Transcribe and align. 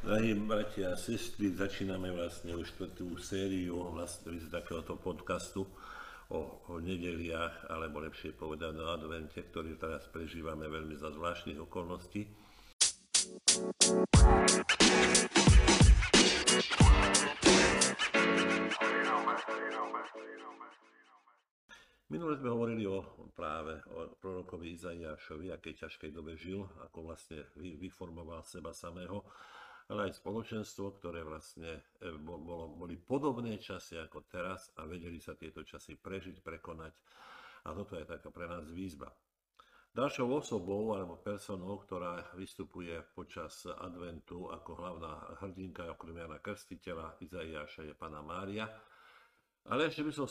Drahí 0.00 0.32
bratia 0.40 0.96
a 0.96 0.96
sestry, 0.96 1.52
začíname 1.52 2.08
vlastne 2.16 2.56
už 2.56 2.72
štvrtú 2.72 3.20
sériu 3.20 3.92
vlastne 3.92 4.40
z 4.40 4.48
takéhoto 4.48 4.96
podcastu 4.96 5.68
o, 6.32 6.64
o 6.72 6.80
nedeliach, 6.80 7.68
alebo 7.68 8.00
lepšie 8.00 8.32
povedať 8.32 8.72
o 8.80 8.88
advente, 8.88 9.36
ktorý 9.36 9.76
teraz 9.76 10.08
prežívame 10.08 10.64
veľmi 10.64 10.96
za 10.96 11.12
zvláštnych 11.12 11.60
okolností. 11.60 12.24
Minule 22.10 22.34
sme 22.34 22.50
hovorili 22.50 22.90
o 22.90 23.06
práve 23.38 23.78
o 23.94 24.10
prorokovi 24.18 24.74
Izaiášovi, 24.74 25.54
akej 25.54 25.86
ťažkej 25.86 26.10
dobe 26.10 26.34
žil, 26.34 26.66
ako 26.82 27.06
vlastne 27.06 27.46
vyformoval 27.54 28.42
seba 28.42 28.74
samého, 28.74 29.22
ale 29.86 30.10
aj 30.10 30.18
spoločenstvo, 30.18 30.98
ktoré 30.98 31.22
vlastne 31.22 31.78
e, 32.02 32.10
bolo, 32.18 32.74
boli 32.74 32.98
podobné 32.98 33.62
časy 33.62 33.94
ako 33.94 34.26
teraz 34.26 34.74
a 34.74 34.90
vedeli 34.90 35.22
sa 35.22 35.38
tieto 35.38 35.62
časy 35.62 35.94
prežiť, 36.02 36.42
prekonať. 36.42 36.94
A 37.70 37.78
toto 37.78 37.94
je 37.94 38.02
taká 38.02 38.26
pre 38.34 38.50
nás 38.50 38.66
výzva. 38.74 39.06
Ďalšou 39.94 40.34
osobou 40.34 40.94
alebo 40.98 41.18
personou, 41.18 41.78
ktorá 41.78 42.34
vystupuje 42.34 42.94
počas 43.14 43.70
adventu 43.70 44.50
ako 44.50 44.70
hlavná 44.82 45.14
hrdinka 45.46 45.86
okrem 45.94 46.26
Jana 46.26 46.42
Krstiteľa 46.42 47.22
Izaiáša 47.22 47.86
je 47.86 47.94
Pana 47.94 48.22
Mária, 48.22 48.66
ale 49.68 49.92
ešte 49.92 50.06
by 50.06 50.12
som 50.14 50.26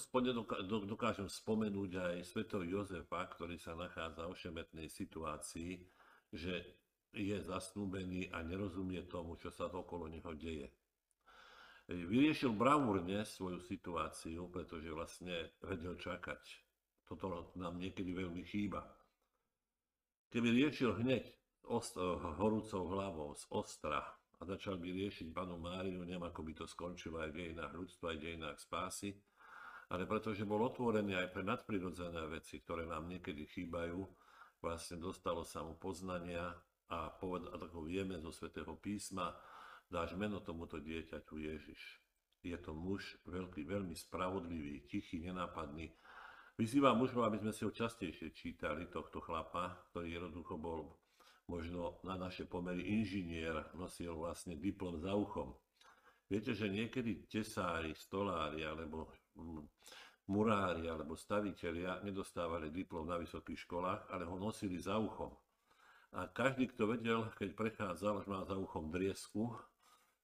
dokážem 0.89 1.29
spomenúť 1.29 1.91
aj 1.95 2.15
svetov 2.25 2.65
Jozefa, 2.65 3.29
ktorý 3.29 3.61
sa 3.61 3.77
nachádza 3.77 4.25
v 4.25 4.33
ošemetnej 4.33 4.87
situácii, 4.89 5.85
že 6.33 6.81
je 7.13 7.37
zasnúbený 7.41 8.29
a 8.33 8.41
nerozumie 8.45 9.05
tomu, 9.05 9.37
čo 9.37 9.49
sa 9.49 9.69
okolo 9.69 10.09
neho 10.09 10.33
deje. 10.37 10.69
Vyriešil 11.89 12.53
bravúrne 12.53 13.25
svoju 13.25 13.65
situáciu, 13.65 14.45
pretože 14.53 14.93
vlastne 14.93 15.57
vedel 15.65 15.97
čakať. 15.97 16.41
Toto 17.09 17.49
nám 17.57 17.81
niekedy 17.81 18.13
veľmi 18.13 18.45
chýba. 18.45 18.85
Keby 20.29 20.53
riešil 20.53 21.01
hneď 21.01 21.25
horúcou 22.37 22.93
hlavou 22.93 23.33
z 23.33 23.45
ostra 23.49 24.05
a 24.39 24.47
začal 24.47 24.79
by 24.79 24.87
riešiť 24.87 25.35
panu 25.35 25.59
Máriu, 25.59 25.99
neviem 26.07 26.23
ako 26.23 26.41
by 26.47 26.53
to 26.55 26.65
skončilo 26.65 27.19
aj 27.19 27.35
v 27.35 27.37
dejinách 27.43 27.73
ľudstva, 27.75 28.15
aj 28.15 28.17
v 28.17 28.23
dejinách 28.23 28.57
spásy, 28.63 29.11
ale 29.91 30.07
pretože 30.07 30.47
bol 30.47 30.63
otvorený 30.63 31.19
aj 31.19 31.27
pre 31.35 31.43
nadprirodzené 31.43 32.23
veci, 32.31 32.63
ktoré 32.63 32.87
nám 32.87 33.09
niekedy 33.09 33.43
chýbajú, 33.49 33.99
vlastne 34.63 35.01
dostalo 35.01 35.43
sa 35.43 35.65
mu 35.65 35.75
poznania 35.75 36.55
a 36.89 37.09
povedať, 37.09 37.51
ako 37.57 37.79
vieme 37.85 38.15
zo 38.21 38.31
svätého 38.31 38.73
písma, 38.79 39.35
dáš 39.89 40.13
meno 40.13 40.39
tomuto 40.39 40.77
dieťaťu 40.77 41.35
Ježiš. 41.35 41.81
Je 42.39 42.55
to 42.55 42.71
muž 42.71 43.19
veľký, 43.27 43.67
veľmi 43.67 43.97
spravodlivý, 43.97 44.87
tichý, 44.87 45.19
nenápadný. 45.19 45.91
Vyzývam 46.55 46.95
mužov, 46.95 47.27
aby 47.27 47.39
sme 47.39 47.51
si 47.51 47.67
ho 47.67 47.71
častejšie 47.71 48.31
čítali, 48.31 48.87
tohto 48.87 49.19
chlapa, 49.19 49.79
ktorý 49.91 50.19
jednoducho 50.19 50.55
bol 50.59 50.98
možno 51.49 51.97
na 52.05 52.13
naše 52.13 52.45
pomery 52.45 52.85
inžinier, 52.85 53.65
nosil 53.73 54.13
vlastne 54.13 54.53
diplom 54.53 55.01
za 55.01 55.17
uchom. 55.17 55.57
Viete, 56.29 56.53
že 56.53 56.69
niekedy 56.69 57.25
tesári, 57.25 57.97
stolári 57.97 58.61
alebo 58.61 59.09
mm, 59.33 59.65
murári 60.29 60.85
alebo 60.85 61.17
stavitelia 61.17 62.05
nedostávali 62.05 62.69
diplom 62.69 63.09
na 63.09 63.17
vysokých 63.17 63.65
školách, 63.65 64.13
ale 64.13 64.29
ho 64.29 64.37
nosili 64.37 64.77
za 64.77 65.01
uchom. 65.01 65.33
A 66.13 66.29
každý, 66.29 66.69
kto 66.69 66.93
vedel, 66.93 67.25
keď 67.33 67.49
prechádzal, 67.57 68.21
že 68.21 68.29
má 68.29 68.45
za 68.45 68.53
uchom 68.53 68.93
driesku, 68.93 69.57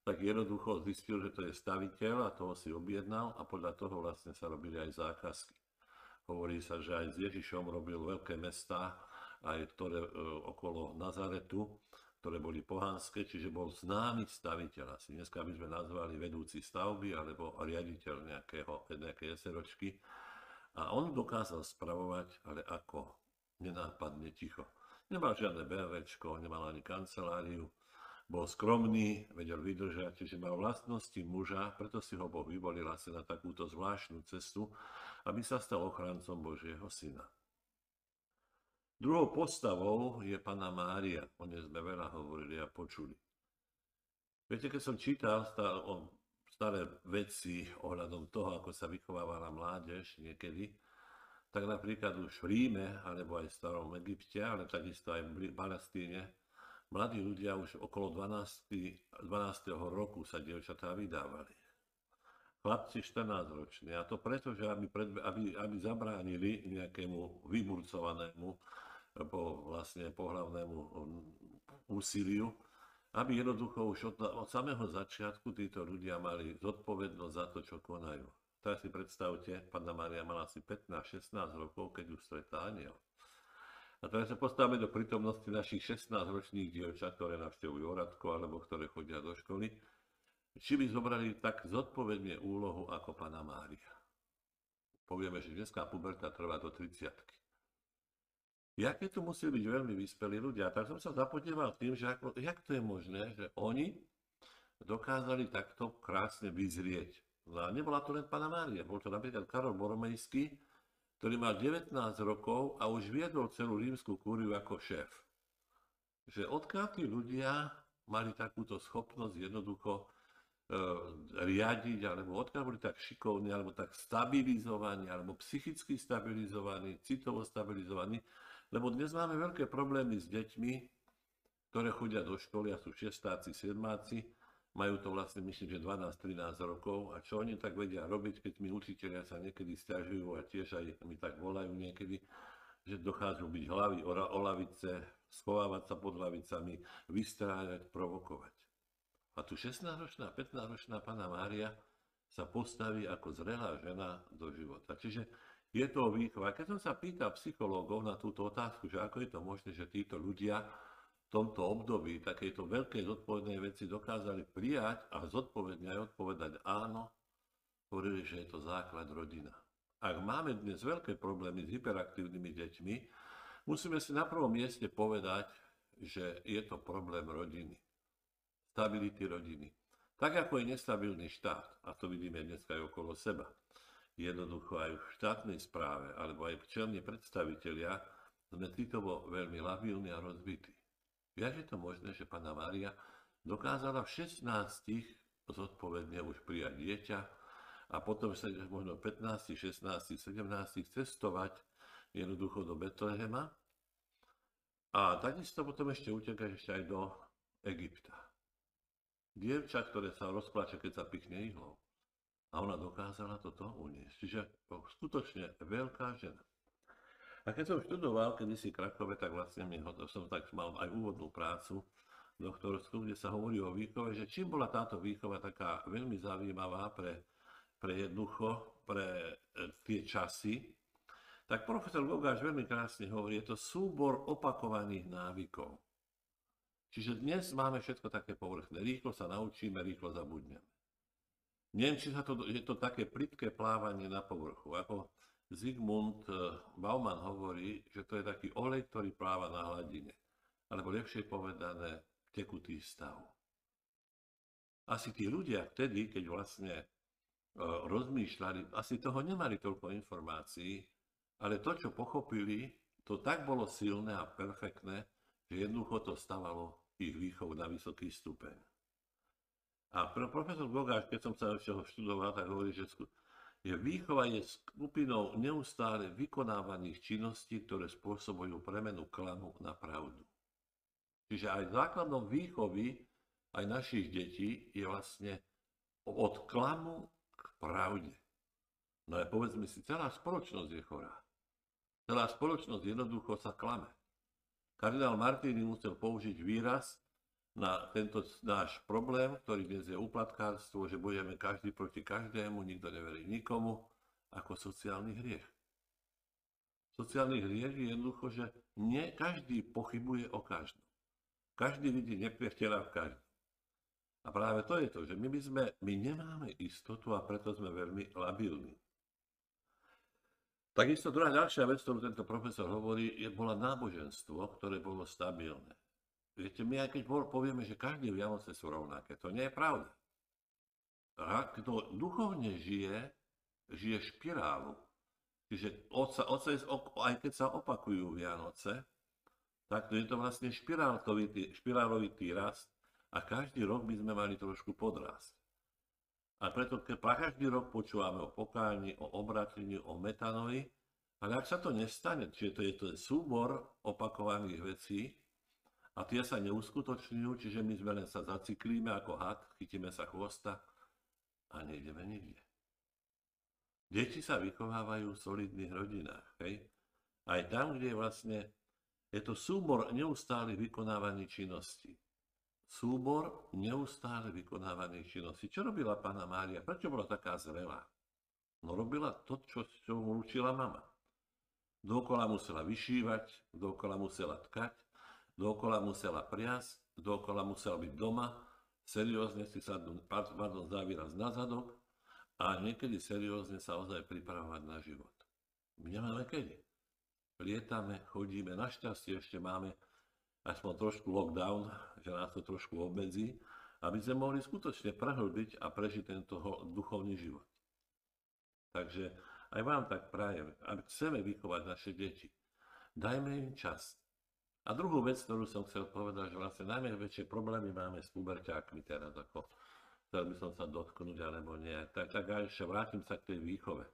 tak 0.05 0.21
jednoducho 0.21 0.85
zistil, 0.85 1.17
že 1.17 1.33
to 1.33 1.49
je 1.49 1.53
staviteľ 1.57 2.29
a 2.29 2.35
toho 2.37 2.53
si 2.53 2.69
objednal 2.69 3.33
a 3.41 3.41
podľa 3.41 3.73
toho 3.73 4.05
vlastne 4.05 4.37
sa 4.37 4.45
robili 4.45 4.77
aj 4.77 4.93
zákazky. 5.01 5.57
Hovorí 6.29 6.61
sa, 6.61 6.77
že 6.77 6.93
aj 6.93 7.07
s 7.13 7.17
Ježišom 7.17 7.65
robil 7.69 7.97
veľké 7.97 8.37
mesta, 8.37 8.93
aj 9.45 9.59
ktoré 9.77 10.01
e, 10.01 10.09
okolo 10.49 10.97
Nazaretu, 10.97 11.69
ktoré 12.19 12.41
boli 12.41 12.65
pohanské, 12.65 13.21
čiže 13.21 13.53
bol 13.53 13.69
známy 13.69 14.25
staviteľ 14.25 14.97
asi. 14.97 15.13
Dneska 15.13 15.45
by 15.45 15.51
sme 15.53 15.69
nazvali 15.69 16.17
vedúci 16.17 16.57
stavby 16.57 17.13
alebo 17.13 17.53
riaditeľ 17.61 18.15
nejakého, 18.25 18.89
nejakej 18.97 19.37
SROčky. 19.37 19.93
A 20.81 20.91
on 20.97 21.13
dokázal 21.13 21.61
spravovať, 21.61 22.49
ale 22.49 22.65
ako 22.65 23.13
nenápadne 23.61 24.33
ticho. 24.33 24.65
Nemal 25.13 25.37
žiadne 25.37 25.69
BMWčko, 25.69 26.41
nemal 26.41 26.65
ani 26.65 26.81
kanceláriu, 26.81 27.69
bol 28.25 28.49
skromný, 28.49 29.29
vedel 29.37 29.61
vydržať, 29.61 30.17
čiže 30.17 30.41
mal 30.41 30.57
vlastnosti 30.57 31.21
muža, 31.21 31.77
preto 31.77 32.01
si 32.01 32.17
ho 32.17 32.25
Boh 32.25 32.41
vyvolil 32.41 32.89
asi 32.89 33.13
na 33.13 33.21
takúto 33.21 33.69
zvláštnu 33.69 34.25
cestu, 34.25 34.73
aby 35.29 35.45
sa 35.45 35.61
stal 35.61 35.85
ochrancom 35.85 36.41
Božieho 36.41 36.89
syna. 36.89 37.21
Druhou 38.95 39.27
postavou 39.27 40.23
je 40.23 40.39
Pana 40.39 40.71
Mária. 40.71 41.27
O 41.35 41.43
nej 41.43 41.59
sme 41.59 41.83
veľa 41.83 42.15
hovorili 42.15 42.55
a 42.63 42.71
počuli. 42.71 43.11
Viete, 44.47 44.71
keď 44.71 44.81
som 44.81 44.95
čítal 44.95 45.43
o 45.83 46.15
staré 46.47 46.87
veci 47.11 47.67
ohľadom 47.83 48.31
toho, 48.31 48.63
ako 48.63 48.71
sa 48.71 48.87
vychovávala 48.87 49.51
mládež 49.51 50.23
niekedy, 50.23 50.71
tak 51.51 51.67
napríklad 51.67 52.15
už 52.23 52.39
v 52.39 52.47
Ríme, 52.47 53.03
alebo 53.03 53.35
aj 53.35 53.51
v 53.51 53.57
starom 53.59 53.91
Egypte, 53.99 54.39
ale 54.39 54.63
takisto 54.63 55.11
aj 55.11 55.27
v 55.27 55.51
Palestíne, 55.51 56.31
mladí 56.95 57.19
ľudia 57.19 57.59
už 57.59 57.83
okolo 57.83 58.15
12. 58.15 59.27
12. 59.27 59.75
roku 59.91 60.23
sa 60.23 60.39
dievčatá 60.39 60.95
vydávali. 60.95 61.51
Chlapci 62.65 63.01
14 63.01 63.49
roční. 63.49 63.93
A 63.93 64.03
to 64.03 64.17
preto, 64.17 64.57
že 64.57 64.65
aby, 64.65 64.89
pred, 64.89 65.13
aby, 65.21 65.53
aby 65.53 65.77
zabránili 65.77 66.65
nejakému 66.65 67.45
vyburcovanému 67.45 68.57
po 69.29 69.41
vlastne 69.69 70.09
pohľavnému 70.09 70.73
um, 70.73 71.21
úsiliu, 71.93 72.49
aby 73.13 73.37
jednoducho 73.37 73.85
už 73.85 74.17
od, 74.17 74.17
od 74.17 74.49
samého 74.49 74.81
začiatku 74.89 75.53
títo 75.53 75.85
ľudia 75.85 76.17
mali 76.17 76.57
zodpovednosť 76.57 77.35
za 77.37 77.45
to, 77.53 77.61
čo 77.61 77.77
konajú. 77.85 78.25
Teraz 78.65 78.81
si 78.81 78.89
predstavte, 78.89 79.61
pána 79.69 79.93
Maria 79.93 80.25
mala 80.25 80.49
asi 80.49 80.65
15-16 80.65 81.37
rokov, 81.53 81.93
keď 81.93 82.17
už 82.17 82.19
stretá 82.25 82.65
aniel. 82.65 82.97
A 84.01 84.09
teraz 84.09 84.33
sa 84.33 84.41
postavíme 84.41 84.81
do 84.81 84.89
prítomnosti 84.89 85.45
našich 85.53 85.85
16-ročných 85.85 86.73
dievčat, 86.73 87.13
ktoré 87.13 87.37
navštevujú 87.37 87.85
Oradko 87.93 88.41
alebo 88.41 88.57
ktoré 88.65 88.89
chodia 88.89 89.21
do 89.21 89.37
školy, 89.37 89.69
či 90.59 90.79
by 90.79 90.85
zobrali 90.87 91.35
tak 91.39 91.67
zodpovedne 91.67 92.39
úlohu 92.39 92.87
ako 92.91 93.11
pána 93.15 93.43
Mária. 93.43 93.91
Povieme, 95.05 95.43
že 95.43 95.53
dneska 95.53 95.85
puberta 95.85 96.33
trvá 96.33 96.57
do 96.57 96.73
30 96.73 97.35
Jaké 98.75 99.07
tu 99.07 99.23
musí 99.23 99.47
byť 99.47 99.63
veľmi 99.63 99.95
vyspelí 99.95 100.35
ľudia. 100.35 100.67
Tak 100.67 100.91
som 100.91 100.99
sa 100.99 101.15
zapodieval 101.15 101.79
tým, 101.79 101.95
že 101.95 102.11
ako, 102.11 102.35
jak 102.35 102.59
to 102.67 102.75
je 102.75 102.83
možné, 102.83 103.31
že 103.31 103.47
oni 103.55 103.95
dokázali 104.83 105.47
takto 105.47 105.95
krásne 106.03 106.51
vyzrieť. 106.51 107.15
No 107.47 107.63
a 107.63 107.71
nebola 107.71 108.03
to 108.03 108.11
len 108.11 108.27
Pana 108.27 108.51
Mária, 108.51 108.83
bol 108.83 108.99
to 108.99 109.07
napríklad 109.07 109.47
Karol 109.47 109.79
Boromejský, 109.79 110.51
ktorý 111.23 111.35
mal 111.39 111.55
19 111.55 111.95
rokov 112.27 112.75
a 112.83 112.91
už 112.91 113.07
viedol 113.07 113.47
celú 113.55 113.79
rímsku 113.79 114.19
kúriu 114.19 114.51
ako 114.51 114.75
šéf. 114.75 115.07
Že 116.27 116.43
odkiaľ 116.51 116.87
tí 116.91 117.07
ľudia 117.07 117.71
mali 118.11 118.35
takúto 118.35 118.75
schopnosť 118.75 119.39
jednoducho 119.39 120.09
riadiť, 121.35 121.99
alebo 122.09 122.41
odkiaľ 122.41 122.63
boli 122.65 122.79
tak 122.81 122.97
šikovní, 122.97 123.53
alebo 123.53 123.69
tak 123.75 123.93
stabilizovaní, 123.93 125.13
alebo 125.13 125.37
psychicky 125.37 125.93
stabilizovaní, 125.93 126.97
citovo 127.05 127.45
stabilizovaní, 127.45 128.17
lebo 128.73 128.89
dnes 128.89 129.13
máme 129.13 129.37
veľké 129.37 129.69
problémy 129.69 130.17
s 130.17 130.25
deťmi, 130.25 130.73
ktoré 131.69 131.93
chodia 131.93 132.25
do 132.25 132.33
školy 132.39 132.73
a 132.73 132.81
sú 132.81 132.89
šestáci, 132.95 133.53
sedmáci, 133.53 134.25
majú 134.75 134.97
to 134.99 135.13
vlastne 135.13 135.43
myslím, 135.43 135.75
že 135.75 135.83
12-13 135.83 136.55
rokov. 136.63 137.13
A 137.13 137.21
čo 137.21 137.43
oni 137.43 137.59
tak 137.59 137.77
vedia 137.77 138.07
robiť, 138.07 138.43
keď 138.43 138.53
mi 138.63 138.71
učiteľia 138.71 139.27
sa 139.27 139.39
niekedy 139.39 139.75
stiažujú 139.75 140.39
a 140.39 140.43
tiež 140.43 140.81
aj 140.81 141.03
mi 141.03 141.15
tak 141.19 141.35
volajú 141.39 141.71
niekedy, 141.75 142.19
že 142.87 142.95
dochádzajú 143.03 143.47
byť 143.47 143.65
hlavy 143.69 143.99
o 144.07 144.39
lavice, 144.39 144.91
schovávať 145.29 145.83
sa 145.83 145.95
pod 145.99 146.15
lavicami, 146.15 146.79
vystrájať, 147.11 147.91
provokovať. 147.91 148.54
A 149.35 149.43
tu 149.43 149.59
16-ročná, 149.59 150.31
15-ročná 150.31 151.03
pána 151.03 151.27
Mária 151.27 151.75
sa 152.31 152.47
postaví 152.47 153.03
ako 153.03 153.35
zrelá 153.35 153.75
žena 153.83 154.23
do 154.31 154.51
života. 154.51 154.95
Čiže 154.95 155.27
je 155.75 155.87
to 155.91 156.07
výchova. 156.07 156.55
Keď 156.55 156.65
som 156.71 156.79
sa 156.79 156.95
pýtal 156.95 157.35
psychológov 157.35 157.99
na 157.99 158.15
túto 158.15 158.47
otázku, 158.47 158.87
že 158.87 159.03
ako 159.03 159.27
je 159.27 159.29
to 159.31 159.39
možné, 159.43 159.69
že 159.75 159.91
títo 159.91 160.15
ľudia 160.15 160.63
v 160.63 161.27
tomto 161.27 161.67
období 161.67 162.23
takejto 162.23 162.63
veľkej 162.63 163.03
zodpovednej 163.03 163.59
veci 163.59 163.83
dokázali 163.83 164.47
prijať 164.47 165.11
a 165.11 165.27
zodpovedne 165.27 165.91
aj 165.91 165.99
odpovedať 166.15 166.63
áno, 166.63 167.11
hovorili, 167.91 168.23
že 168.23 168.45
je 168.45 168.47
to 168.55 168.63
základ 168.63 169.11
rodina. 169.11 169.51
Ak 169.99 170.15
máme 170.23 170.55
dnes 170.55 170.79
veľké 170.79 171.19
problémy 171.19 171.67
s 171.67 171.75
hyperaktívnymi 171.75 172.51
deťmi, 172.55 172.95
musíme 173.67 173.99
si 173.99 174.15
na 174.15 174.23
prvom 174.23 174.53
mieste 174.53 174.87
povedať, 174.87 175.51
že 175.99 176.39
je 176.43 176.61
to 176.67 176.79
problém 176.79 177.27
rodiny, 177.27 177.75
stability 178.75 179.23
rodiny. 179.23 179.71
Tak 180.19 180.35
ako 180.35 180.59
je 180.59 180.75
nestabilný 180.75 181.31
štát, 181.31 181.87
a 181.87 181.95
to 181.95 182.11
vidíme 182.11 182.43
dneska 182.43 182.75
aj 182.75 182.91
okolo 182.91 183.15
seba, 183.15 183.47
jednoducho 184.19 184.75
aj 184.75 184.91
v 184.99 185.05
štátnej 185.15 185.59
správe, 185.63 186.11
alebo 186.19 186.43
aj 186.43 186.59
čelní 186.67 186.99
predstavitelia, 186.99 187.95
sme 188.51 188.67
citovo 188.75 189.31
veľmi 189.31 189.63
labilní 189.63 190.11
a 190.11 190.19
rozbití. 190.19 190.75
Jak 191.39 191.55
je 191.55 191.65
to 191.67 191.79
možné, 191.79 192.11
že 192.11 192.27
pána 192.27 192.51
Mária 192.51 192.91
dokázala 193.47 194.03
v 194.03 194.27
16 194.27 194.43
zodpovedne 195.51 196.19
už 196.19 196.43
prijať 196.43 196.75
dieťa 196.75 197.19
a 197.91 197.97
potom 198.03 198.35
možno 198.67 198.99
15, 198.99 199.55
16, 199.55 199.87
17 200.19 200.95
cestovať 200.95 201.55
jednoducho 202.11 202.63
do 202.63 202.75
Betlehema 202.75 203.51
a 204.95 205.19
takisto 205.19 205.63
potom 205.63 205.91
ešte 205.91 206.11
utekať 206.11 206.49
ešte 206.55 206.71
aj 206.71 206.83
do 206.87 207.11
Egypta. 207.67 208.24
Dievča, 209.35 209.83
ktoré 209.91 210.15
sa 210.15 210.31
rozpláče, 210.31 210.79
keď 210.79 210.91
sa 210.95 211.03
pichne 211.03 211.51
ihlou. 211.51 211.75
A 212.55 212.63
ona 212.63 212.79
dokázala 212.79 213.35
toto 213.43 213.75
uniesť. 213.83 214.15
Čiže 214.15 214.39
skutočne 214.71 215.59
veľká 215.59 216.15
žena. 216.15 216.39
A 217.45 217.53
keď 217.53 217.65
som 217.67 217.83
študoval 217.83 218.33
kedysi 218.39 218.71
Krakove, 218.71 219.19
tak 219.19 219.35
vlastne 219.35 219.67
mi, 219.69 219.77
som 220.09 220.25
tak 220.25 220.49
mal 220.55 220.73
aj 220.81 220.89
úvodnú 220.89 221.29
prácu 221.29 221.83
doktorskú, 222.39 223.05
kde 223.05 223.15
sa 223.15 223.31
hovorí 223.31 223.61
o 223.61 223.75
výchove, 223.75 224.17
že 224.17 224.25
čím 224.27 224.49
bola 224.49 224.67
táto 224.67 224.97
výchova 224.99 225.39
taká 225.39 225.85
veľmi 225.87 226.17
zaujímavá 226.19 226.91
pre, 226.91 227.23
pre 227.79 228.07
jednoducho, 228.07 228.81
pre 228.83 229.07
e, 229.55 229.71
tie 229.85 230.03
časy, 230.03 230.59
tak 231.45 231.63
profesor 231.63 232.01
Gogáš 232.01 232.41
veľmi 232.41 232.65
krásne 232.65 233.05
hovorí, 233.13 233.37
je 233.39 233.53
to 233.53 233.55
súbor 233.55 234.25
opakovaných 234.25 235.05
návykov. 235.05 235.77
Čiže 236.95 237.19
dnes 237.19 237.51
máme 237.51 237.83
všetko 237.83 238.07
také 238.07 238.39
povrchné. 238.39 238.79
Rýchlo 238.79 239.11
sa 239.11 239.27
naučíme, 239.27 239.83
rýchlo 239.83 240.15
zabudneme. 240.15 240.63
Neviem, 241.75 241.99
či 241.99 242.15
sa 242.15 242.23
to, 242.23 242.47
je 242.47 242.63
to 242.63 242.79
také 242.79 243.03
plitké 243.03 243.51
plávanie 243.51 244.07
na 244.07 244.23
povrchu. 244.23 244.79
Ako 244.79 245.11
Zygmunt 245.51 246.23
eh, 246.31 246.55
Bauman 246.79 247.19
hovorí, 247.19 247.83
že 247.91 248.07
to 248.07 248.15
je 248.15 248.23
taký 248.23 248.47
olej, 248.55 248.87
ktorý 248.87 249.11
pláva 249.11 249.51
na 249.51 249.75
hladine. 249.75 250.15
Alebo 250.71 250.95
lepšie 250.95 251.27
povedané, 251.27 251.99
tekutý 252.31 252.79
stav. 252.79 253.19
Asi 254.87 255.11
tí 255.11 255.27
ľudia 255.27 255.67
vtedy, 255.67 256.07
keď 256.07 256.23
vlastne 256.31 256.79
eh, 256.79 256.87
rozmýšľali, 257.91 258.71
asi 258.71 259.03
toho 259.03 259.19
nemali 259.19 259.59
toľko 259.59 259.91
informácií, 259.91 260.79
ale 261.43 261.59
to, 261.59 261.75
čo 261.75 261.91
pochopili, 261.91 262.71
to 263.03 263.19
tak 263.19 263.43
bolo 263.43 263.67
silné 263.67 264.15
a 264.15 264.23
perfektné, 264.23 265.03
že 265.51 265.59
jednoducho 265.59 265.99
to 265.99 266.13
stavalo 266.15 266.84
ich 266.99 267.15
výchov 267.15 267.55
na 267.55 267.67
vysoký 267.67 268.11
stupeň. 268.11 268.55
A 269.95 270.11
profesor 270.11 270.67
Bogáš, 270.67 271.07
keď 271.07 271.19
som 271.23 271.33
sa 271.33 271.55
ešte 271.55 271.71
študoval, 271.95 272.35
tak 272.35 272.51
hovorí, 272.51 272.75
že 272.75 272.87
je 273.65 273.73
výchova 273.73 274.29
je 274.29 274.45
skupinou 274.45 275.33
neustále 275.41 276.13
vykonávaných 276.13 277.01
činností, 277.01 277.65
ktoré 277.65 277.89
spôsobujú 277.89 278.61
premenu 278.61 279.09
klamu 279.09 279.57
na 279.57 279.73
pravdu. 279.73 280.21
Čiže 281.33 281.49
aj 281.49 281.73
základom 281.73 282.29
výchovy 282.29 283.01
aj 283.55 283.65
našich 283.65 284.13
detí 284.13 284.69
je 284.75 284.85
vlastne 284.85 285.41
od 286.05 286.45
klamu 286.45 287.09
k 287.33 287.43
pravde. 287.57 288.13
No 289.09 289.17
a 289.17 289.25
povedzme 289.25 289.65
si, 289.65 289.81
celá 289.81 290.13
spoločnosť 290.13 290.69
je 290.69 290.83
chorá. 290.85 291.13
Celá 292.05 292.29
spoločnosť 292.29 292.83
jednoducho 292.85 293.33
sa 293.41 293.55
klame. 293.57 293.89
Kardinál 294.75 295.15
Martini 295.15 295.63
musel 295.63 295.95
použiť 295.95 296.35
výraz 296.43 296.99
na 297.55 297.87
tento 297.95 298.19
náš 298.43 298.75
problém, 298.83 299.31
ktorý 299.47 299.63
dnes 299.63 299.87
je 299.87 299.95
uplatkárstvo, 299.95 300.91
že 300.91 300.99
budeme 300.99 301.39
každý 301.39 301.71
proti 301.71 302.03
každému, 302.03 302.59
nikto 302.67 302.91
neverí 302.91 303.23
nikomu, 303.23 303.79
ako 304.35 304.59
sociálny 304.59 305.15
hriech. 305.15 305.47
Sociálny 306.99 307.39
hriech 307.39 307.75
je 307.75 307.85
jednoducho, 307.95 308.27
že 308.31 308.51
nie 308.75 309.11
každý 309.15 309.63
pochybuje 309.63 310.27
o 310.35 310.43
každom. 310.43 310.83
Každý 311.55 311.91
vidí 311.95 312.19
nepriateľa 312.19 312.79
v 312.83 312.91
každom. 312.91 313.25
A 314.25 314.31
práve 314.31 314.67
to 314.67 314.75
je 314.81 314.89
to, 314.91 314.99
že 315.07 315.15
my, 315.15 315.27
by 315.31 315.39
sme, 315.39 315.63
my 315.79 315.93
nemáme 315.95 316.49
istotu 316.59 317.15
a 317.15 317.23
preto 317.23 317.55
sme 317.55 317.71
veľmi 317.71 318.11
labilní. 318.11 318.75
Takisto 320.75 321.07
druhá 321.07 321.31
ďalšia 321.31 321.63
vec, 321.71 321.79
ktorú 321.79 322.03
tento 322.03 322.27
profesor 322.27 322.67
hovorí, 322.67 323.15
je, 323.15 323.31
bola 323.31 323.55
náboženstvo, 323.55 324.59
ktoré 324.59 324.83
bolo 324.83 325.07
stabilné. 325.07 325.71
Viete, 326.35 326.67
my 326.67 326.83
aj 326.83 326.91
keď 326.91 327.31
povieme, 327.31 327.63
že 327.63 327.79
každé 327.79 328.11
Vianoce 328.11 328.51
sú 328.51 328.67
rovnaké, 328.67 329.15
to 329.15 329.31
nie 329.31 329.47
je 329.47 329.55
pravda. 329.55 329.87
A 331.15 331.47
kto 331.47 331.95
duchovne 331.95 332.59
žije, 332.59 333.07
žije 333.71 334.03
špirálu. 334.03 334.75
Čiže 335.47 335.87
aj 336.99 337.23
keď 337.23 337.31
sa 337.31 337.55
opakujú 337.55 338.19
Vianoce, 338.19 338.83
tak 339.71 339.87
to 339.87 339.95
je 339.95 340.03
to 340.03 340.19
vlastne 340.19 340.51
špirálovitý, 340.51 341.55
špirálovitý 341.55 342.35
rast 342.35 342.67
a 343.15 343.23
každý 343.23 343.63
rok 343.63 343.87
by 343.87 343.95
sme 343.95 344.11
mali 344.11 344.35
trošku 344.35 344.75
podrásť. 344.75 345.44
A 346.45 346.53
preto 346.53 346.77
keď 346.85 347.01
každý 347.01 347.49
rok 347.49 347.73
počúvame 347.73 348.21
o 348.21 348.29
pokáni, 348.29 348.93
o 349.01 349.17
obratení, 349.17 349.81
o 349.81 349.97
metanovi, 349.97 350.61
ale 351.25 351.41
ak 351.41 351.49
sa 351.49 351.57
to 351.57 351.73
nestane, 351.73 352.29
čiže 352.29 352.51
to 352.53 352.61
je 352.61 352.73
to 352.77 352.85
súbor 352.93 353.81
opakovaných 353.81 354.61
vecí 354.61 355.09
a 355.97 356.05
tie 356.05 356.21
sa 356.21 356.37
neuskutočňujú, 356.37 357.29
čiže 357.41 357.65
my 357.65 357.73
sme 357.73 357.91
len 357.97 358.05
sa 358.05 358.21
zaciklíme 358.21 358.93
ako 358.93 359.17
had, 359.17 359.41
chytíme 359.57 359.89
sa 359.89 360.05
chvosta 360.05 360.61
a 361.49 361.65
nejdeme 361.65 362.05
nikde. 362.05 362.37
Deti 363.89 364.21
sa 364.21 364.37
vychovávajú 364.37 365.17
v 365.17 365.23
solidných 365.25 365.73
rodinách. 365.73 366.27
Hej? 366.45 366.61
Aj 367.25 367.41
tam, 367.49 367.73
kde 367.73 367.89
je 367.89 367.97
vlastne 367.97 368.37
je 369.09 369.21
to 369.25 369.33
súbor 369.33 369.89
neustále 369.97 370.53
vykonávaných 370.53 371.41
činností 371.41 371.97
súbor 372.75 373.47
neustále 373.55 374.35
vykonávaných 374.35 375.07
činností. 375.15 375.47
Čo 375.47 375.71
robila 375.71 375.95
pána 375.95 376.27
Mária? 376.27 376.59
Prečo 376.59 376.91
bola 376.91 377.07
taká 377.07 377.39
zrelá? 377.39 377.79
No 378.67 378.75
robila 378.75 379.15
to, 379.23 379.47
čo, 379.47 379.63
čo 379.63 379.95
mu 379.95 380.19
učila 380.19 380.51
mama. 380.51 380.83
Dokola 381.79 382.27
musela 382.27 382.65
vyšívať, 382.65 383.55
dokola 383.55 383.95
musela 383.95 384.41
tkať, 384.41 384.73
dokola 385.37 385.79
musela 385.79 386.25
priasť, 386.25 386.97
dokola 386.97 387.45
musela 387.45 387.77
byť 387.77 387.93
doma, 387.93 388.33
seriózne 388.81 389.45
si 389.45 389.61
sa, 389.61 389.77
pardon, 390.09 390.65
závieraz 390.65 391.13
na 391.13 391.29
zadok 391.29 391.77
a 392.41 392.57
niekedy 392.59 392.97
seriózne 392.97 393.61
sa 393.61 393.77
ozaj 393.77 394.03
pripravovať 394.09 394.61
na 394.65 394.81
život. 394.81 395.13
My 395.79 395.93
nemáme 395.93 396.25
kedy. 396.25 396.57
Lietame, 397.43 398.01
chodíme, 398.09 398.55
našťastie 398.57 399.19
ešte 399.19 399.37
máme 399.37 399.75
aspoň 400.45 400.71
trošku 400.77 401.09
lockdown, 401.09 401.67
že 402.05 402.13
nás 402.13 402.29
to 402.31 402.45
trošku 402.45 402.77
obmedzí, 402.77 403.33
aby 403.81 403.97
sme 403.97 404.21
mohli 404.21 404.39
skutočne 404.41 404.93
prehlbiť 404.93 405.61
a 405.61 405.73
prežiť 405.73 406.03
tento 406.05 406.37
duchovný 406.69 407.17
život. 407.17 407.45
Takže 408.73 409.09
aj 409.55 409.61
vám 409.61 409.83
tak 409.89 410.13
prajem, 410.13 410.53
ak 410.65 410.85
chceme 410.89 411.25
vychovať 411.25 411.61
naše 411.65 411.91
deti, 411.97 412.29
dajme 412.93 413.31
im 413.33 413.51
čas. 413.57 413.97
A 414.65 414.73
druhú 414.73 415.05
vec, 415.05 415.21
ktorú 415.21 415.45
som 415.45 415.63
chcel 415.69 415.85
povedať, 415.85 416.33
že 416.33 416.41
vlastne 416.41 416.65
najväčšie 416.65 417.29
problémy 417.29 417.69
máme 417.69 418.01
s 418.01 418.09
puberťákmi 418.09 418.81
teraz, 418.81 419.13
ako 419.13 419.45
chcel 420.09 420.25
by 420.25 420.35
som 420.41 420.51
sa 420.57 420.65
dotknúť, 420.65 421.17
alebo 421.21 421.53
nie. 421.61 421.77
Tak, 421.93 422.09
tak 422.09 422.25
aj 422.25 422.49
ešte 422.49 422.65
vrátim 422.65 423.05
sa 423.05 423.21
k 423.21 423.33
tej 423.33 423.39
výchove. 423.45 423.85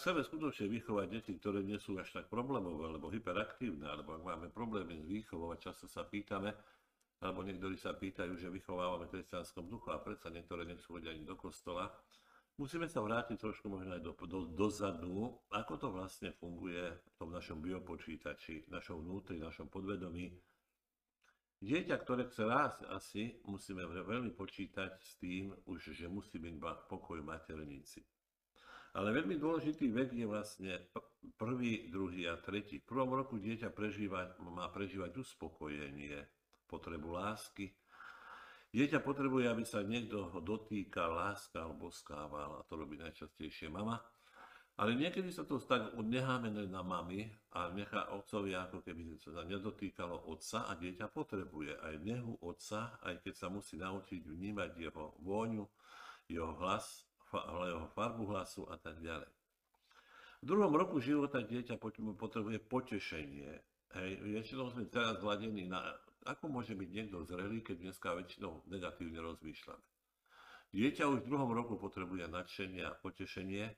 Chceme 0.00 0.24
skutočne 0.24 0.72
vychovať 0.72 1.06
deti, 1.12 1.36
ktoré 1.36 1.60
nie 1.60 1.76
sú 1.76 2.00
až 2.00 2.08
tak 2.08 2.32
problémové, 2.32 2.88
alebo 2.88 3.12
hyperaktívne, 3.12 3.84
alebo 3.84 4.16
ak 4.16 4.24
máme 4.24 4.48
problémy 4.48 4.96
s 4.96 5.04
výchovou 5.04 5.52
a 5.52 5.60
často 5.60 5.84
sa 5.84 6.08
pýtame, 6.08 6.56
alebo 7.20 7.44
niektorí 7.44 7.76
sa 7.76 7.92
pýtajú, 7.92 8.32
že 8.40 8.48
vychovávame 8.48 9.12
v 9.12 9.20
kresťanskom 9.20 9.68
duchu 9.68 9.92
a 9.92 10.00
predsa 10.00 10.32
niektoré 10.32 10.64
nechcú 10.64 10.96
ani 10.96 11.20
do 11.20 11.36
kostola, 11.36 11.92
musíme 12.56 12.88
sa 12.88 13.04
vrátiť 13.04 13.36
trošku 13.36 13.68
možno 13.68 13.92
aj 13.92 14.00
do, 14.00 14.16
do, 14.24 14.40
dozadu, 14.48 15.36
ako 15.52 15.76
to 15.76 15.88
vlastne 15.92 16.32
funguje 16.40 16.80
v 16.80 17.14
tom 17.20 17.28
našom 17.28 17.60
biopočítači, 17.60 18.72
našom 18.72 19.04
vnútri, 19.04 19.36
našom 19.36 19.68
podvedomí. 19.68 20.32
Dieťa, 21.60 22.00
ktoré 22.00 22.24
chce 22.24 22.48
rásť, 22.48 22.88
asi 22.88 23.36
musíme 23.44 23.84
veľmi 23.84 24.32
počítať 24.32 24.96
s 24.96 25.20
tým, 25.20 25.52
už, 25.68 25.92
že 25.92 26.08
musí 26.08 26.40
byť 26.40 26.88
pokoj 26.88 27.20
materníci. 27.20 28.00
Ale 28.90 29.14
veľmi 29.14 29.38
dôležitý 29.38 29.86
vek 29.94 30.10
je 30.18 30.26
vlastne 30.26 30.72
prvý, 31.38 31.86
druhý 31.86 32.26
a 32.26 32.34
tretí. 32.42 32.82
V 32.82 32.90
prvom 32.90 33.14
roku 33.14 33.38
dieťa 33.38 33.70
prežíva, 33.70 34.34
má 34.42 34.66
prežívať 34.66 35.14
uspokojenie, 35.22 36.26
potrebu 36.66 37.14
lásky. 37.14 37.70
Dieťa 38.70 39.02
potrebuje, 39.02 39.50
aby 39.50 39.66
sa 39.66 39.82
niekto 39.82 40.30
dotýkal, 40.42 41.10
láskal, 41.14 41.74
boskával 41.74 42.62
a 42.62 42.66
to 42.66 42.78
robí 42.78 42.98
najčastejšie 42.98 43.66
mama. 43.66 43.98
Ale 44.80 44.96
niekedy 44.96 45.28
sa 45.28 45.44
to 45.44 45.60
tak 45.60 45.92
necháme 45.98 46.48
na 46.54 46.80
mami 46.80 47.28
a 47.52 47.68
nechá 47.74 48.08
otcovia, 48.16 48.64
ako 48.64 48.80
keby 48.80 49.18
sa 49.20 49.44
nedotýkalo 49.44 50.30
otca 50.30 50.70
a 50.70 50.72
dieťa 50.78 51.12
potrebuje 51.12 51.76
aj 51.82 51.94
nehu 52.00 52.38
otca, 52.40 52.96
aj 53.04 53.20
keď 53.20 53.34
sa 53.36 53.52
musí 53.52 53.76
naučiť 53.76 54.24
vnímať 54.24 54.70
jeho 54.80 55.20
vôňu, 55.20 55.68
jeho 56.32 56.56
hlas, 56.56 57.09
jeho 57.66 57.86
farbu 57.94 58.24
hlasu 58.34 58.66
a 58.66 58.76
tak 58.76 58.98
ďalej. 58.98 59.30
V 60.40 60.44
druhom 60.48 60.72
roku 60.72 60.98
života 61.04 61.44
dieťa 61.44 61.76
potrebuje 62.16 62.58
potešenie. 62.64 63.60
Hej, 63.90 64.10
väčšinou 64.22 64.70
sme 64.72 64.86
teraz 64.88 65.18
zladení 65.20 65.66
na, 65.66 65.82
ako 66.24 66.48
môže 66.48 66.72
byť 66.72 66.88
niekto 66.88 67.26
zrelý, 67.26 67.60
keď 67.60 67.90
dneska 67.90 68.14
väčšinou 68.16 68.64
negatívne 68.70 69.20
rozmýšľame. 69.20 69.84
Dieťa 70.70 71.04
už 71.10 71.26
v 71.26 71.28
druhom 71.28 71.50
roku 71.50 71.74
potrebuje 71.74 72.30
nadšenie 72.30 72.86
a 72.86 72.94
potešenie, 72.94 73.74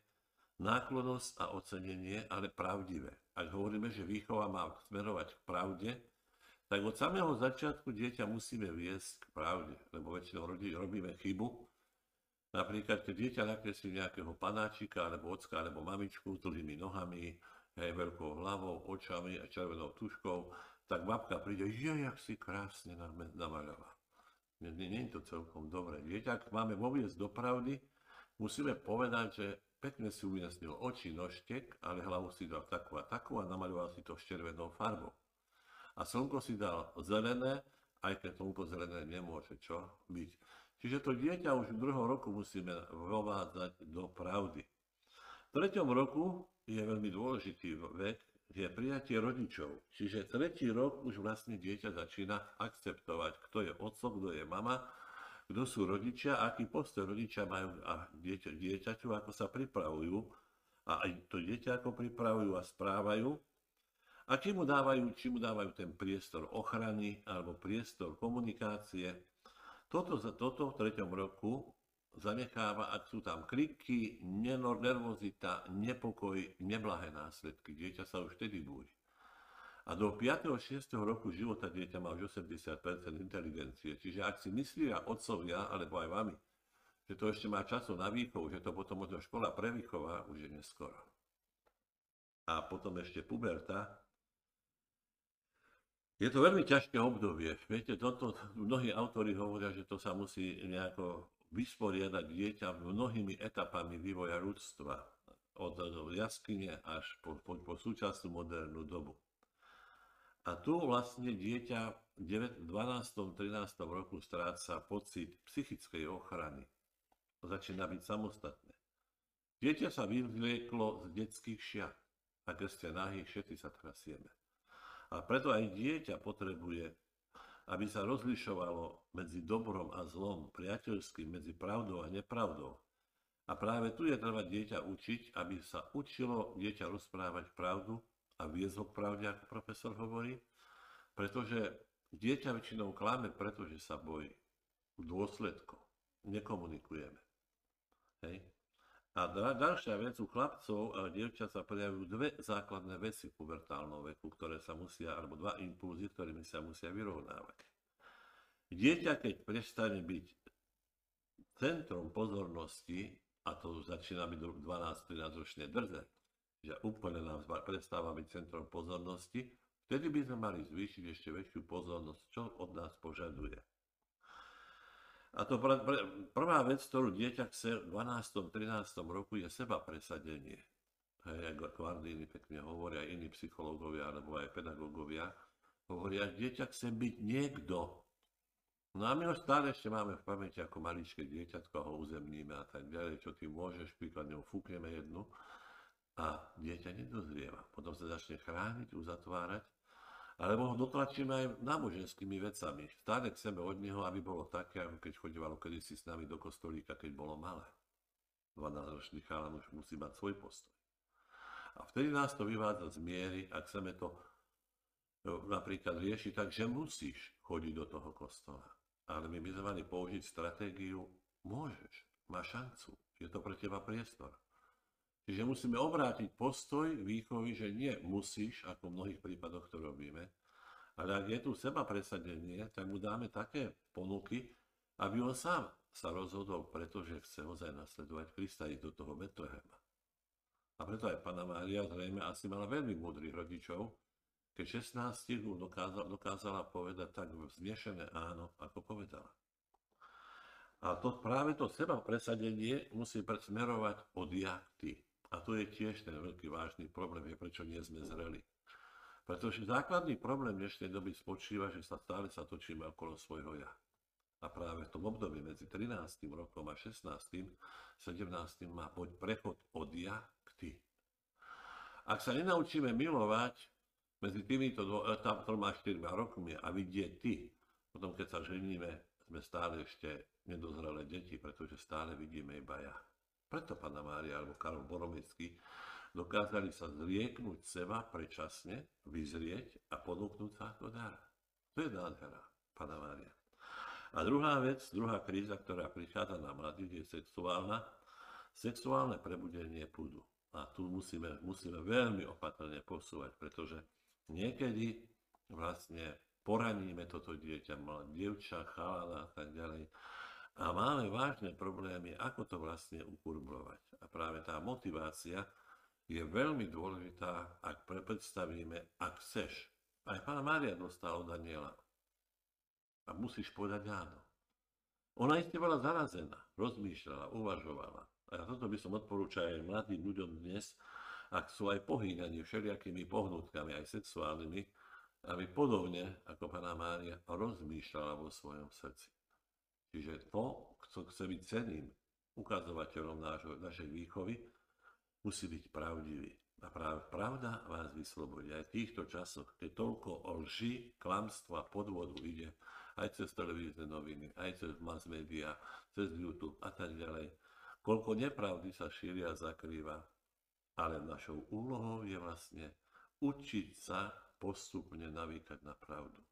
náklonosť 0.60 1.40
a 1.40 1.56
ocenenie, 1.56 2.28
ale 2.28 2.52
pravdivé. 2.52 3.10
Ak 3.34 3.48
hovoríme, 3.48 3.88
že 3.88 4.04
výchova 4.04 4.52
má 4.52 4.68
smerovať 4.92 5.32
k 5.32 5.40
pravde, 5.48 5.90
tak 6.68 6.84
od 6.84 6.92
samého 6.92 7.32
začiatku 7.36 7.90
dieťa 7.90 8.28
musíme 8.28 8.68
viesť 8.68 9.24
k 9.24 9.26
pravde, 9.32 9.76
lebo 9.96 10.14
väčšinou 10.14 10.46
robíme 10.54 11.16
chybu. 11.18 11.71
Napríklad, 12.52 13.00
keď 13.08 13.14
dieťa 13.16 13.42
nakreslí 13.48 13.96
nejakého 13.96 14.36
panáčika, 14.36 15.08
alebo 15.08 15.32
ocka, 15.32 15.64
alebo 15.64 15.80
mamičku 15.80 16.36
dlhými 16.36 16.76
nohami, 16.76 17.32
hej, 17.80 17.90
veľkou 17.96 18.44
hlavou, 18.44 18.84
očami 18.92 19.40
a 19.40 19.48
červenou 19.48 19.96
tuškou, 19.96 20.52
tak 20.84 21.08
babka 21.08 21.40
príde, 21.40 21.72
že 21.72 21.96
jak 22.04 22.16
si 22.20 22.36
krásne 22.36 22.92
namaľala. 23.32 23.88
Nie, 24.60 25.08
je 25.08 25.16
to 25.16 25.20
celkom 25.24 25.72
dobré. 25.72 26.04
Dieťa, 26.04 26.30
ak 26.36 26.42
máme 26.52 26.76
voviesť 26.76 27.16
do 27.16 27.32
pravdy, 27.32 27.80
musíme 28.36 28.76
povedať, 28.76 29.28
že 29.32 29.46
Pekne 29.82 30.14
si 30.14 30.22
umiestnil 30.22 30.78
oči, 30.78 31.10
nožtek, 31.10 31.82
ale 31.82 32.06
hlavu 32.06 32.30
si 32.30 32.46
dal 32.46 32.62
takú 32.70 33.02
a 33.02 33.02
takú 33.02 33.42
a 33.42 33.50
namaľoval 33.50 33.90
si 33.90 34.06
to 34.06 34.14
s 34.14 34.22
červenou 34.22 34.70
farbou. 34.78 35.10
A 35.98 36.06
slnko 36.06 36.38
si 36.38 36.54
dal 36.54 36.94
zelené, 37.02 37.58
aj 38.06 38.22
keď 38.22 38.30
slnko 38.38 38.62
zelené 38.70 39.02
nemôže 39.10 39.58
čo 39.58 40.06
byť. 40.06 40.30
Čiže 40.82 40.98
to 40.98 41.14
dieťa 41.14 41.54
už 41.54 41.78
v 41.78 41.78
druhom 41.78 42.10
roku 42.10 42.34
musíme 42.34 42.74
vovádzať 42.90 43.86
do 43.86 44.10
pravdy. 44.10 44.66
V 44.66 45.50
treťom 45.54 45.88
roku 45.94 46.50
je 46.66 46.82
veľmi 46.82 47.06
dôležitý 47.06 47.78
vek, 47.78 48.18
je 48.52 48.68
prijatie 48.68 49.16
rodičov. 49.16 49.88
Čiže 49.94 50.28
tretí 50.28 50.68
rok 50.68 51.06
už 51.06 51.22
vlastne 51.22 51.56
dieťa 51.56 51.94
začína 51.94 52.58
akceptovať, 52.60 53.32
kto 53.48 53.58
je 53.64 53.72
otco, 53.78 54.06
kto 54.12 54.28
je 54.36 54.44
mama, 54.44 54.84
kto 55.48 55.62
sú 55.64 55.88
rodičia, 55.88 56.42
aký 56.42 56.68
postoj 56.68 57.08
rodičia 57.08 57.48
majú 57.48 57.72
a 57.86 58.08
dieťa, 58.12 58.50
dieťaťu, 58.52 59.08
ako 59.14 59.30
sa 59.32 59.48
pripravujú 59.48 60.18
a 60.90 61.06
aj 61.06 61.30
to 61.30 61.38
dieťa 61.40 61.80
ako 61.80 61.94
pripravujú 61.94 62.58
a 62.58 62.62
správajú 62.66 63.30
a 64.28 64.32
či 64.38 64.54
mu 64.54 64.62
dávajú, 64.62 65.12
či 65.18 65.28
mu 65.30 65.38
dávajú 65.42 65.70
ten 65.74 65.90
priestor 65.92 66.46
ochrany 66.54 67.20
alebo 67.26 67.58
priestor 67.58 68.14
komunikácie. 68.16 69.12
Toto, 69.92 70.16
toto 70.16 70.72
v 70.72 70.76
treťom 70.80 71.12
roku 71.12 71.68
zanecháva, 72.16 72.96
ak 72.96 73.12
sú 73.12 73.20
tam 73.20 73.44
kriky, 73.44 74.24
nervozita, 74.24 75.68
nepokoj, 75.68 76.40
neblahé 76.64 77.12
následky. 77.12 77.76
Dieťa 77.76 78.08
sa 78.08 78.24
už 78.24 78.40
vtedy 78.40 78.64
búri. 78.64 78.88
A 79.84 79.92
do 79.92 80.16
5. 80.16 80.48
6. 80.48 80.96
roku 80.96 81.28
života 81.28 81.68
dieťa 81.68 82.00
má 82.00 82.16
už 82.16 82.32
80% 82.32 83.04
inteligencie. 83.20 84.00
Čiže 84.00 84.24
ak 84.24 84.40
si 84.40 84.48
myslia 84.48 85.04
otcovia, 85.04 85.68
alebo 85.68 86.00
aj 86.00 86.08
vami, 86.08 86.36
že 87.04 87.12
to 87.12 87.28
ešte 87.28 87.52
má 87.52 87.60
času 87.68 87.92
na 87.92 88.08
výchovu, 88.08 88.48
že 88.48 88.64
to 88.64 88.72
potom 88.72 89.04
možno 89.04 89.20
škola 89.20 89.52
prevychová, 89.52 90.24
už 90.32 90.48
je 90.48 90.50
neskoro. 90.56 90.96
A 92.48 92.64
potom 92.64 92.96
ešte 92.96 93.20
puberta. 93.20 94.01
Je 96.22 96.30
to 96.30 96.38
veľmi 96.38 96.62
ťažké 96.62 97.02
obdobie. 97.02 97.50
Viete, 97.66 97.98
toto 97.98 98.38
mnohí 98.54 98.94
autori 98.94 99.34
hovoria, 99.34 99.74
že 99.74 99.82
to 99.82 99.98
sa 99.98 100.14
musí 100.14 100.62
nejako 100.70 101.26
vysporiadať 101.50 102.24
dieťa 102.30 102.78
mnohými 102.78 103.42
etapami 103.42 103.98
vývoja 103.98 104.38
ľudstva. 104.38 105.02
Od 105.58 105.74
jaskyne 106.14 106.78
až 106.86 107.18
po, 107.26 107.34
po, 107.42 107.58
po 107.58 107.74
súčasnú 107.74 108.38
modernú 108.38 108.86
dobu. 108.86 109.18
A 110.46 110.54
tu 110.54 110.78
vlastne 110.78 111.34
dieťa 111.34 111.80
v 112.22 112.54
12. 112.70 112.70
13. 112.70 113.82
roku 113.82 114.22
stráca 114.22 114.78
pocit 114.78 115.42
psychickej 115.50 116.06
ochrany. 116.06 116.62
Začína 117.42 117.90
byť 117.90 117.98
samostatné. 117.98 118.74
Dieťa 119.58 119.90
sa 119.90 120.06
vyvlieklo 120.06 121.02
z 121.10 121.18
detských 121.18 121.58
šiat. 121.58 121.98
A 122.46 122.54
ste 122.70 122.94
nahý, 122.94 123.26
všetci 123.26 123.58
sa 123.58 123.74
trasieme. 123.74 124.41
A 125.12 125.20
preto 125.20 125.52
aj 125.52 125.76
dieťa 125.76 126.16
potrebuje, 126.24 126.88
aby 127.68 127.84
sa 127.84 128.02
rozlišovalo 128.08 129.12
medzi 129.12 129.44
dobrom 129.44 129.92
a 129.92 130.08
zlom, 130.08 130.48
priateľským, 130.56 131.36
medzi 131.36 131.52
pravdou 131.52 132.00
a 132.00 132.08
nepravdou. 132.08 132.80
A 133.50 133.52
práve 133.58 133.92
tu 133.92 134.08
je 134.08 134.16
treba 134.16 134.40
dieťa 134.40 134.86
učiť, 134.88 135.36
aby 135.36 135.60
sa 135.60 135.84
učilo 135.92 136.56
dieťa 136.56 136.88
rozprávať 136.88 137.52
pravdu 137.52 138.00
a 138.40 138.48
viesť 138.48 138.76
ho 138.80 138.84
k 138.88 138.96
pravde, 138.96 139.24
ako 139.28 139.44
profesor 139.52 139.92
hovorí, 139.98 140.40
pretože 141.12 141.60
dieťa 142.16 142.56
väčšinou 142.56 142.96
klame, 142.96 143.28
pretože 143.28 143.76
sa 143.82 144.00
bojí 144.00 144.32
dôsledko. 144.96 145.76
Nekomunikujeme. 146.22 147.20
Hej. 148.22 148.51
A 149.12 149.28
ďalšia 149.28 150.00
vec, 150.00 150.16
u 150.24 150.26
chlapcov 150.26 150.96
a 150.96 151.12
dievčat 151.12 151.52
sa 151.52 151.60
prejavujú 151.60 152.04
dve 152.08 152.32
základné 152.40 152.96
veci 152.96 153.28
v 153.28 153.36
pubertálnom 153.36 154.00
veku, 154.08 154.32
ktoré 154.32 154.56
sa 154.56 154.72
musia, 154.72 155.12
alebo 155.12 155.36
dva 155.36 155.60
impulzy, 155.60 156.08
ktorými 156.08 156.40
sa 156.40 156.64
musia 156.64 156.88
vyrovnávať. 156.88 157.60
Dieťa, 158.72 159.20
keď 159.20 159.34
prestane 159.44 160.00
byť 160.00 160.26
centrom 161.60 162.08
pozornosti, 162.08 163.12
a 163.44 163.52
to 163.52 163.84
začína 163.84 164.24
byť 164.32 164.40
12-13 164.64 165.40
ročne 165.44 165.66
drze, 165.68 166.02
že 166.64 166.80
úplne 166.80 167.20
nám 167.20 167.44
prestáva 167.68 168.16
byť 168.16 168.26
centrom 168.32 168.64
pozornosti, 168.72 169.44
vtedy 169.92 170.08
by 170.08 170.20
sme 170.24 170.36
mali 170.40 170.60
zvýšiť 170.64 171.04
ešte 171.12 171.28
väčšiu 171.36 171.60
pozornosť, 171.68 172.22
čo 172.32 172.48
od 172.64 172.72
nás 172.72 172.96
požaduje. 172.96 173.60
A 175.32 175.48
to 175.48 175.56
pr- 175.56 175.80
pr- 175.80 176.04
prvá 176.36 176.60
vec, 176.60 176.84
ktorú 176.84 177.16
dieťa 177.16 177.48
chce 177.48 177.80
v 177.80 177.84
12. 177.88 178.52
13. 178.52 179.00
roku 179.08 179.40
je 179.40 179.48
seba 179.48 179.80
presadenie. 179.80 180.60
Hej, 181.22 181.54
ako 181.54 181.86
Ardíny 181.86 182.26
pekne 182.26 182.60
hovoria, 182.66 183.06
iní 183.06 183.30
psychológovia 183.30 184.10
alebo 184.10 184.36
aj 184.36 184.50
pedagógovia, 184.52 185.30
hovoria, 185.88 186.28
dieťa 186.28 186.66
chce 186.68 186.90
byť 186.90 187.14
niekto. 187.22 187.78
No 188.92 189.08
a 189.08 189.16
my 189.16 189.30
ho 189.30 189.36
stále 189.38 189.72
ešte 189.72 189.88
máme 189.88 190.20
v 190.20 190.26
pamäti 190.26 190.60
ako 190.60 190.84
maličké 190.84 191.24
dieťatko 191.24 191.76
ho 191.80 191.92
uzemníme 192.04 192.52
a 192.52 192.66
tak 192.68 192.92
ďalej, 192.92 193.24
čo 193.24 193.32
ty 193.32 193.48
môžeš, 193.48 193.96
príkladne 193.96 194.36
ho 194.36 194.44
fúkneme 194.44 194.92
jednu 194.92 195.24
a 196.20 196.36
dieťa 196.60 196.92
nedozrieva. 196.92 197.62
Potom 197.72 197.96
sa 197.96 198.04
začne 198.04 198.36
chrániť, 198.36 198.92
uzatvárať, 198.92 199.64
alebo 200.42 200.74
ho 200.74 200.74
dotlačíme 200.74 201.30
aj 201.30 201.46
náboženskými 201.62 202.42
vecami. 202.42 202.90
Stále 202.90 203.30
chceme 203.30 203.62
od 203.62 203.78
neho, 203.78 204.02
aby 204.02 204.18
bolo 204.18 204.50
také, 204.50 204.82
ako 204.82 204.98
keď 204.98 205.12
chodívalo 205.14 205.54
kedysi 205.54 205.94
s 205.94 206.02
nami 206.10 206.26
do 206.26 206.34
kostolíka, 206.34 206.98
keď 206.98 207.14
bolo 207.14 207.38
malé. 207.38 207.62
12-ročný 208.58 209.22
chalan 209.22 209.54
už 209.54 209.70
musí 209.70 209.94
mať 209.94 210.18
svoj 210.18 210.34
postoj. 210.42 210.74
A 211.78 211.86
vtedy 211.86 212.10
nás 212.10 212.34
to 212.34 212.42
vyvádza 212.42 212.90
z 212.90 212.98
miery, 212.98 213.42
ak 213.48 213.70
chceme 213.70 213.94
to 213.94 214.12
no, 215.24 215.46
napríklad 215.46 216.02
riešiť 216.02 216.34
tak, 216.34 216.50
že 216.50 216.66
musíš 216.66 217.38
chodiť 217.46 217.72
do 217.78 217.86
toho 217.86 218.10
kostola. 218.10 218.66
Ale 219.08 219.30
my 219.30 219.38
by 219.38 219.48
sme 219.54 219.62
mali 219.62 219.82
použiť 219.86 220.22
stratégiu, 220.26 221.06
môžeš, 221.46 221.94
máš 222.28 222.50
šancu, 222.50 222.98
je 223.22 223.30
to 223.30 223.38
pre 223.38 223.54
teba 223.54 223.78
priestor. 223.78 224.34
Čiže 225.22 225.46
musíme 225.46 225.78
obrátiť 225.78 226.34
postoj 226.34 226.90
výchovy, 226.90 227.54
že 227.54 227.70
nie 227.70 227.94
musíš, 228.02 228.66
ako 228.66 228.90
v 228.90 228.94
mnohých 228.98 229.20
prípadoch 229.22 229.70
to 229.70 229.78
robíme, 229.78 230.26
ale 230.98 231.10
ak 231.14 231.26
je 231.30 231.38
tu 231.40 231.50
seba 231.54 231.86
presadenie, 231.86 232.68
tak 232.74 232.84
mu 232.90 232.98
dáme 232.98 233.30
také 233.30 233.70
ponuky, 233.94 234.44
aby 234.98 235.22
on 235.22 235.32
sám 235.32 235.70
sa 235.92 236.10
rozhodol, 236.10 236.68
pretože 236.68 237.22
chce 237.22 237.46
ozaj 237.46 237.70
nasledovať 237.72 238.26
Krista 238.34 238.66
do 238.66 238.90
toho 238.92 239.14
Betlehema. 239.14 239.76
A 240.80 240.88
preto 240.88 241.06
aj 241.06 241.22
Pana 241.22 241.46
Mária 241.46 241.86
zrejme 241.86 242.24
asi 242.26 242.50
mala 242.50 242.66
veľmi 242.66 242.98
múdrych 242.98 243.30
rodičov, 243.30 243.94
keď 244.52 244.82
16 244.84 245.46
dokázala, 245.56 246.10
dokázala 246.10 246.62
povedať 246.68 247.08
tak 247.14 247.28
vznešené 247.32 248.10
áno, 248.12 248.52
ako 248.60 248.84
povedala. 248.84 249.30
A 250.82 250.98
to 250.98 251.22
práve 251.22 251.54
to 251.54 251.70
seba 251.70 252.02
presadenie 252.02 252.90
musí 252.90 253.22
smerovať 253.22 253.96
od 254.18 254.28
ja 254.34 254.58
ty. 254.76 254.98
A 255.32 255.40
to 255.40 255.56
je 255.56 255.64
tiež 255.64 256.04
ten 256.04 256.12
veľký 256.12 256.52
vážny 256.52 256.92
problém, 256.92 257.24
je 257.32 257.36
prečo 257.40 257.64
nie 257.64 257.80
sme 257.80 258.04
zreli. 258.04 258.44
Pretože 259.24 259.64
základný 259.64 260.20
problém 260.20 260.58
dnešnej 260.60 260.92
doby 260.92 261.14
spočíva, 261.16 261.72
že 261.72 261.80
sa 261.80 261.96
stále 261.96 262.28
sa 262.28 262.44
točíme 262.44 262.84
okolo 262.92 263.16
svojho 263.16 263.56
ja. 263.56 263.70
A 264.42 264.50
práve 264.50 264.84
v 264.84 264.92
tom 264.92 265.06
období 265.06 265.40
medzi 265.40 265.70
13. 265.70 266.26
rokom 266.34 266.66
a 266.68 266.74
16. 266.74 267.06
17. 267.06 267.48
má 268.68 268.90
poď 268.90 269.14
prechod 269.16 269.56
od 269.72 269.88
ja 269.94 270.18
k 270.42 270.50
ty. 270.58 270.70
Ak 272.10 272.18
sa 272.18 272.34
nenaučíme 272.34 272.90
milovať 272.90 273.54
medzi 274.26 274.42
týmito 274.42 274.82
dvo, 274.82 275.06
e, 275.06 275.16
troma, 275.22 275.70
štyrma 275.70 276.10
rokmi 276.10 276.58
a 276.58 276.74
vidieť 276.74 277.12
ty, 277.22 277.46
potom 277.94 278.18
keď 278.18 278.26
sa 278.26 278.40
ženíme, 278.42 278.90
sme 279.30 279.38
stále 279.38 279.86
ešte 279.86 280.42
nedozrelé 280.50 281.06
deti, 281.06 281.38
pretože 281.38 281.78
stále 281.78 282.18
vidíme 282.18 282.58
iba 282.58 282.82
ja. 282.82 282.94
Preto 283.52 283.76
Pana 283.76 284.00
Mária 284.00 284.40
alebo 284.40 284.56
Karol 284.56 284.88
Boromecký 284.88 285.52
dokázali 286.16 286.72
sa 286.72 286.88
zrieknúť 286.88 287.60
seba 287.60 288.00
predčasne, 288.00 289.04
vyzrieť 289.12 289.92
a 289.92 290.00
ponúknuť 290.00 290.50
sa 290.56 290.72
ako 290.72 290.88
dar. 290.88 291.20
To 291.76 291.84
je 291.84 291.92
nádhera, 291.92 292.40
Pana 292.72 292.96
Mária. 292.96 293.28
A 294.16 294.24
druhá 294.24 294.56
vec, 294.56 294.80
druhá 294.96 295.20
kríza, 295.20 295.60
ktorá 295.60 295.92
prichádza 295.92 296.40
na 296.40 296.56
mladých, 296.56 297.04
je 297.04 297.20
sexuálna. 297.20 297.84
Sexuálne 298.56 299.20
prebudenie 299.20 299.84
púdu. 299.84 300.24
A 300.56 300.64
tu 300.72 300.88
musíme, 300.88 301.36
musíme 301.44 301.80
veľmi 301.80 302.24
opatrne 302.24 302.80
posúvať, 302.80 303.36
pretože 303.36 303.76
niekedy 304.32 304.96
vlastne 305.52 306.16
poraníme 306.40 307.04
toto 307.04 307.36
dieťa, 307.36 307.76
dievča, 308.16 308.64
chalana 308.72 309.24
a 309.24 309.32
tak 309.32 309.52
ďalej. 309.52 309.88
A 310.60 310.68
máme 310.76 311.08
vážne 311.08 311.56
problémy, 311.56 312.12
ako 312.20 312.44
to 312.44 312.56
vlastne 312.60 313.00
ukurbovať. 313.00 314.04
A 314.04 314.10
práve 314.10 314.44
tá 314.44 314.60
motivácia 314.60 315.48
je 316.04 316.20
veľmi 316.20 316.68
dôležitá, 316.68 317.62
ak 317.64 317.88
predstavíme, 317.88 319.00
ak 319.00 319.14
chceš. 319.24 319.72
Aj 320.04 320.18
pána 320.20 320.44
Mária 320.44 320.76
dostala 320.76 321.22
od 321.22 321.30
Daniela. 321.30 321.72
A 323.08 323.16
musíš 323.16 323.48
povedať 323.54 323.88
áno. 323.88 324.18
Ona 325.20 325.40
ešte 325.40 325.56
bola 325.56 325.80
zarazená, 325.80 326.36
rozmýšľala, 326.56 327.32
uvažovala. 327.32 328.02
A 328.32 328.44
toto 328.48 328.68
by 328.68 328.76
som 328.80 328.96
odporúčal 328.96 329.48
aj 329.48 329.68
mladým 329.68 330.00
ľuďom 330.04 330.40
dnes, 330.40 330.76
ak 331.32 331.48
sú 331.48 331.72
aj 331.72 331.84
pohýňaní 331.88 332.44
všelijakými 332.44 333.08
pohnutkami, 333.08 333.72
aj 333.72 333.88
sexuálnymi, 333.88 334.60
aby 335.32 335.44
podobne 335.48 336.20
ako 336.28 336.48
pána 336.48 336.76
Mária 336.76 337.16
rozmýšľala 337.28 338.20
vo 338.20 338.28
svojom 338.28 338.68
srdci. 338.68 339.21
Čiže 339.92 340.32
to, 340.32 340.72
kto 340.80 341.04
chce 341.12 341.24
byť 341.28 341.40
ceným 341.44 341.86
ukazovateľom 342.40 343.20
nášho, 343.20 343.60
našej 343.60 343.92
výchovy, 343.92 344.40
musí 345.20 345.52
byť 345.52 345.64
pravdivý. 345.68 346.32
A 346.64 346.72
práve 346.72 347.04
pravda 347.12 347.60
vás 347.68 347.92
vyslobodí. 347.92 348.56
Aj 348.56 348.64
v 348.64 348.72
týchto 348.72 349.04
časoch, 349.04 349.52
keď 349.60 349.76
toľko 349.76 350.10
o 350.32 350.32
lži, 350.40 350.96
klamstva, 350.96 351.68
podvodu 351.68 352.16
ide, 352.24 352.56
aj 352.96 353.20
cez 353.20 353.36
televízne 353.36 353.84
noviny, 353.84 354.32
aj 354.40 354.64
cez 354.64 354.74
mass 354.80 355.04
media, 355.04 355.52
cez 355.92 356.08
YouTube 356.16 356.56
a 356.64 356.72
tak 356.72 356.96
ďalej. 356.96 357.28
Koľko 357.84 358.16
nepravdy 358.16 358.72
sa 358.72 358.88
šíria 358.88 359.34
a 359.34 359.36
zakrýva. 359.36 360.00
Ale 360.80 361.04
našou 361.04 361.44
úlohou 361.52 362.06
je 362.08 362.16
vlastne 362.16 362.72
učiť 363.20 363.68
sa 363.76 364.08
postupne 364.40 365.04
navýkať 365.12 365.60
na 365.68 365.76
pravdu. 365.76 366.22